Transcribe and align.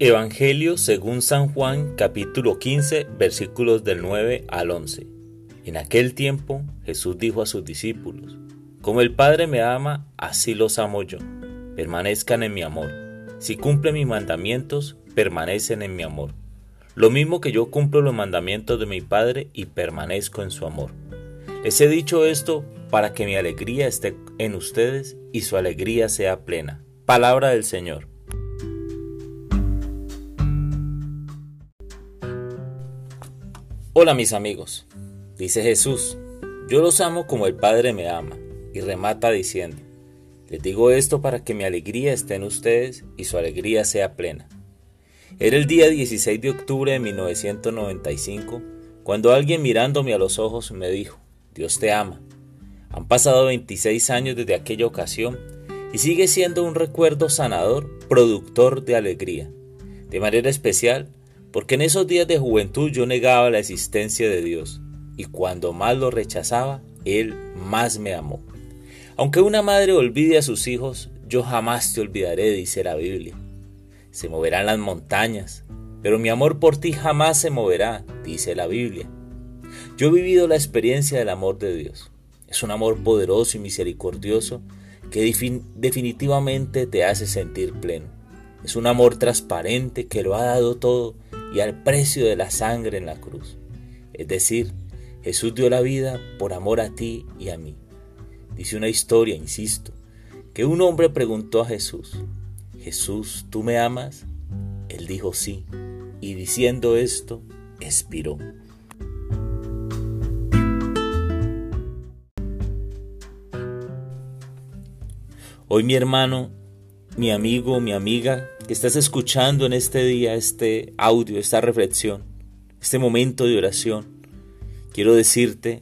Evangelio 0.00 0.76
según 0.76 1.22
San 1.22 1.52
Juan 1.54 1.94
capítulo 1.94 2.58
15 2.58 3.06
versículos 3.16 3.84
del 3.84 4.02
9 4.02 4.44
al 4.48 4.72
11. 4.72 5.06
En 5.64 5.76
aquel 5.76 6.14
tiempo 6.14 6.62
Jesús 6.84 7.16
dijo 7.16 7.42
a 7.42 7.46
sus 7.46 7.64
discípulos, 7.64 8.36
Como 8.80 9.02
el 9.02 9.14
Padre 9.14 9.46
me 9.46 9.62
ama, 9.62 10.08
así 10.16 10.54
los 10.54 10.80
amo 10.80 11.04
yo. 11.04 11.18
Permanezcan 11.76 12.42
en 12.42 12.52
mi 12.52 12.62
amor. 12.62 12.90
Si 13.38 13.54
cumplen 13.54 13.94
mis 13.94 14.04
mandamientos, 14.04 14.96
permanecen 15.14 15.80
en 15.80 15.94
mi 15.94 16.02
amor. 16.02 16.34
Lo 16.96 17.10
mismo 17.10 17.40
que 17.40 17.52
yo 17.52 17.70
cumplo 17.70 18.00
los 18.00 18.14
mandamientos 18.14 18.80
de 18.80 18.86
mi 18.86 19.00
Padre 19.00 19.48
y 19.52 19.66
permanezco 19.66 20.42
en 20.42 20.50
su 20.50 20.66
amor. 20.66 20.90
Les 21.62 21.80
he 21.80 21.86
dicho 21.86 22.26
esto 22.26 22.64
para 22.90 23.12
que 23.12 23.26
mi 23.26 23.36
alegría 23.36 23.86
esté 23.86 24.16
en 24.38 24.56
ustedes 24.56 25.16
y 25.32 25.42
su 25.42 25.56
alegría 25.56 26.08
sea 26.08 26.40
plena. 26.40 26.82
Palabra 27.06 27.50
del 27.50 27.62
Señor. 27.62 28.13
Hola 33.96 34.12
mis 34.12 34.32
amigos, 34.32 34.86
dice 35.38 35.62
Jesús, 35.62 36.18
yo 36.68 36.82
los 36.82 37.00
amo 37.00 37.28
como 37.28 37.46
el 37.46 37.54
Padre 37.54 37.92
me 37.92 38.08
ama, 38.08 38.36
y 38.72 38.80
remata 38.80 39.30
diciendo, 39.30 39.76
les 40.48 40.60
digo 40.60 40.90
esto 40.90 41.20
para 41.20 41.44
que 41.44 41.54
mi 41.54 41.62
alegría 41.62 42.12
esté 42.12 42.34
en 42.34 42.42
ustedes 42.42 43.04
y 43.16 43.22
su 43.22 43.38
alegría 43.38 43.84
sea 43.84 44.16
plena. 44.16 44.48
Era 45.38 45.56
el 45.56 45.66
día 45.66 45.88
16 45.88 46.40
de 46.40 46.50
octubre 46.50 46.90
de 46.90 46.98
1995 46.98 48.62
cuando 49.04 49.32
alguien 49.32 49.62
mirándome 49.62 50.12
a 50.12 50.18
los 50.18 50.40
ojos 50.40 50.72
me 50.72 50.90
dijo, 50.90 51.20
Dios 51.54 51.78
te 51.78 51.92
ama. 51.92 52.20
Han 52.90 53.06
pasado 53.06 53.44
26 53.44 54.10
años 54.10 54.34
desde 54.34 54.56
aquella 54.56 54.86
ocasión 54.86 55.38
y 55.92 55.98
sigue 55.98 56.26
siendo 56.26 56.64
un 56.64 56.74
recuerdo 56.74 57.28
sanador, 57.28 57.96
productor 58.08 58.84
de 58.84 58.96
alegría. 58.96 59.52
De 60.10 60.18
manera 60.18 60.50
especial, 60.50 61.10
porque 61.54 61.76
en 61.76 61.82
esos 61.82 62.08
días 62.08 62.26
de 62.26 62.36
juventud 62.36 62.90
yo 62.90 63.06
negaba 63.06 63.48
la 63.48 63.60
existencia 63.60 64.28
de 64.28 64.42
Dios, 64.42 64.80
y 65.16 65.26
cuando 65.26 65.72
más 65.72 65.96
lo 65.96 66.10
rechazaba, 66.10 66.82
Él 67.04 67.36
más 67.54 68.00
me 68.00 68.12
amó. 68.12 68.40
Aunque 69.16 69.40
una 69.40 69.62
madre 69.62 69.92
olvide 69.92 70.36
a 70.36 70.42
sus 70.42 70.66
hijos, 70.66 71.10
yo 71.28 71.44
jamás 71.44 71.94
te 71.94 72.00
olvidaré, 72.00 72.50
dice 72.50 72.82
la 72.82 72.96
Biblia. 72.96 73.36
Se 74.10 74.28
moverán 74.28 74.66
las 74.66 74.80
montañas, 74.80 75.62
pero 76.02 76.18
mi 76.18 76.28
amor 76.28 76.58
por 76.58 76.76
ti 76.76 76.92
jamás 76.92 77.40
se 77.40 77.50
moverá, 77.50 78.04
dice 78.24 78.56
la 78.56 78.66
Biblia. 78.66 79.08
Yo 79.96 80.08
he 80.08 80.10
vivido 80.10 80.48
la 80.48 80.56
experiencia 80.56 81.20
del 81.20 81.28
amor 81.28 81.60
de 81.60 81.76
Dios. 81.76 82.10
Es 82.48 82.64
un 82.64 82.72
amor 82.72 82.98
poderoso 83.04 83.58
y 83.58 83.60
misericordioso 83.60 84.60
que 85.12 85.20
definitivamente 85.76 86.88
te 86.88 87.04
hace 87.04 87.28
sentir 87.28 87.74
pleno. 87.74 88.06
Es 88.64 88.74
un 88.74 88.88
amor 88.88 89.18
transparente 89.20 90.08
que 90.08 90.24
lo 90.24 90.34
ha 90.34 90.42
dado 90.42 90.78
todo 90.78 91.14
y 91.54 91.60
al 91.60 91.84
precio 91.84 92.26
de 92.26 92.34
la 92.34 92.50
sangre 92.50 92.98
en 92.98 93.06
la 93.06 93.20
cruz. 93.20 93.56
Es 94.12 94.26
decir, 94.26 94.72
Jesús 95.22 95.54
dio 95.54 95.70
la 95.70 95.80
vida 95.82 96.20
por 96.36 96.52
amor 96.52 96.80
a 96.80 96.90
ti 96.90 97.26
y 97.38 97.50
a 97.50 97.58
mí. 97.58 97.76
Dice 98.56 98.76
una 98.76 98.88
historia, 98.88 99.36
insisto, 99.36 99.92
que 100.52 100.64
un 100.64 100.80
hombre 100.80 101.10
preguntó 101.10 101.62
a 101.62 101.66
Jesús, 101.66 102.18
Jesús, 102.80 103.46
¿tú 103.50 103.62
me 103.62 103.78
amas? 103.78 104.26
Él 104.88 105.06
dijo 105.06 105.32
sí, 105.32 105.64
y 106.20 106.34
diciendo 106.34 106.96
esto, 106.96 107.40
expiró. 107.80 108.36
Hoy 115.68 115.84
mi 115.84 115.94
hermano 115.94 116.50
mi 117.16 117.30
amigo, 117.30 117.80
mi 117.80 117.92
amiga, 117.92 118.50
que 118.66 118.72
estás 118.72 118.96
escuchando 118.96 119.66
en 119.66 119.72
este 119.72 120.04
día 120.04 120.34
este 120.34 120.92
audio, 120.96 121.38
esta 121.38 121.60
reflexión, 121.60 122.24
este 122.82 122.98
momento 122.98 123.46
de 123.46 123.56
oración, 123.56 124.06
quiero 124.92 125.14
decirte 125.14 125.80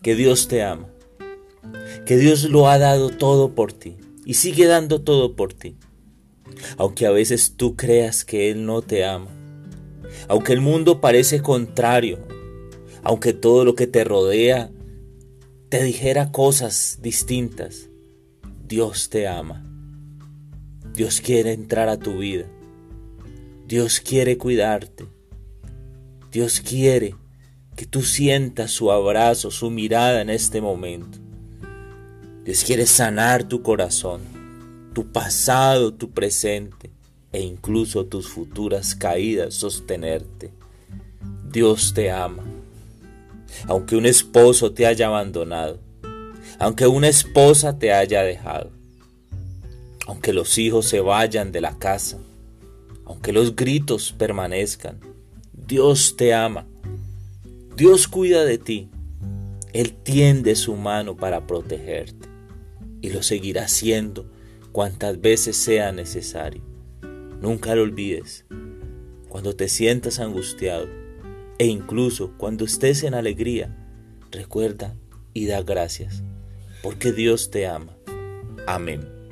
que 0.00 0.14
Dios 0.14 0.46
te 0.46 0.62
ama, 0.62 0.88
que 2.06 2.16
Dios 2.18 2.44
lo 2.44 2.68
ha 2.68 2.78
dado 2.78 3.10
todo 3.10 3.54
por 3.54 3.72
ti 3.72 3.96
y 4.24 4.34
sigue 4.34 4.66
dando 4.66 5.00
todo 5.00 5.34
por 5.34 5.52
ti. 5.54 5.76
Aunque 6.76 7.06
a 7.06 7.10
veces 7.10 7.54
tú 7.56 7.74
creas 7.74 8.24
que 8.24 8.50
Él 8.50 8.64
no 8.64 8.80
te 8.80 9.04
ama, 9.04 9.30
aunque 10.28 10.52
el 10.52 10.60
mundo 10.60 11.00
parece 11.00 11.42
contrario, 11.42 12.20
aunque 13.02 13.32
todo 13.32 13.64
lo 13.64 13.74
que 13.74 13.88
te 13.88 14.04
rodea 14.04 14.70
te 15.68 15.82
dijera 15.82 16.30
cosas 16.30 17.00
distintas, 17.02 17.88
Dios 18.68 19.10
te 19.10 19.26
ama. 19.26 19.73
Dios 20.94 21.20
quiere 21.20 21.52
entrar 21.52 21.88
a 21.88 21.98
tu 21.98 22.18
vida. 22.18 22.46
Dios 23.66 23.98
quiere 23.98 24.38
cuidarte. 24.38 25.08
Dios 26.30 26.60
quiere 26.60 27.16
que 27.74 27.84
tú 27.84 28.02
sientas 28.02 28.70
su 28.70 28.92
abrazo, 28.92 29.50
su 29.50 29.70
mirada 29.70 30.22
en 30.22 30.30
este 30.30 30.60
momento. 30.60 31.18
Dios 32.44 32.62
quiere 32.62 32.86
sanar 32.86 33.42
tu 33.42 33.60
corazón, 33.62 34.20
tu 34.94 35.10
pasado, 35.10 35.92
tu 35.94 36.12
presente 36.12 36.92
e 37.32 37.40
incluso 37.40 38.06
tus 38.06 38.28
futuras 38.28 38.94
caídas, 38.94 39.54
sostenerte. 39.54 40.52
Dios 41.50 41.92
te 41.92 42.12
ama. 42.12 42.44
Aunque 43.66 43.96
un 43.96 44.06
esposo 44.06 44.72
te 44.72 44.86
haya 44.86 45.08
abandonado, 45.08 45.80
aunque 46.60 46.86
una 46.86 47.08
esposa 47.08 47.76
te 47.80 47.92
haya 47.92 48.22
dejado, 48.22 48.70
aunque 50.06 50.32
los 50.32 50.58
hijos 50.58 50.86
se 50.86 51.00
vayan 51.00 51.52
de 51.52 51.60
la 51.60 51.78
casa, 51.78 52.18
aunque 53.04 53.32
los 53.32 53.56
gritos 53.56 54.14
permanezcan, 54.16 55.00
Dios 55.52 56.16
te 56.16 56.34
ama, 56.34 56.66
Dios 57.76 58.08
cuida 58.08 58.44
de 58.44 58.58
ti, 58.58 58.90
Él 59.72 59.94
tiende 59.94 60.54
su 60.56 60.76
mano 60.76 61.16
para 61.16 61.46
protegerte 61.46 62.28
y 63.00 63.10
lo 63.10 63.22
seguirá 63.22 63.64
haciendo 63.64 64.30
cuantas 64.72 65.20
veces 65.20 65.56
sea 65.56 65.92
necesario. 65.92 66.62
Nunca 67.40 67.74
lo 67.74 67.82
olvides, 67.82 68.44
cuando 69.28 69.56
te 69.56 69.68
sientas 69.68 70.20
angustiado 70.20 70.86
e 71.58 71.66
incluso 71.66 72.32
cuando 72.36 72.64
estés 72.64 73.02
en 73.02 73.14
alegría, 73.14 73.76
recuerda 74.30 74.96
y 75.32 75.46
da 75.46 75.62
gracias, 75.62 76.22
porque 76.82 77.12
Dios 77.12 77.50
te 77.50 77.66
ama. 77.66 77.96
Amén. 78.66 79.23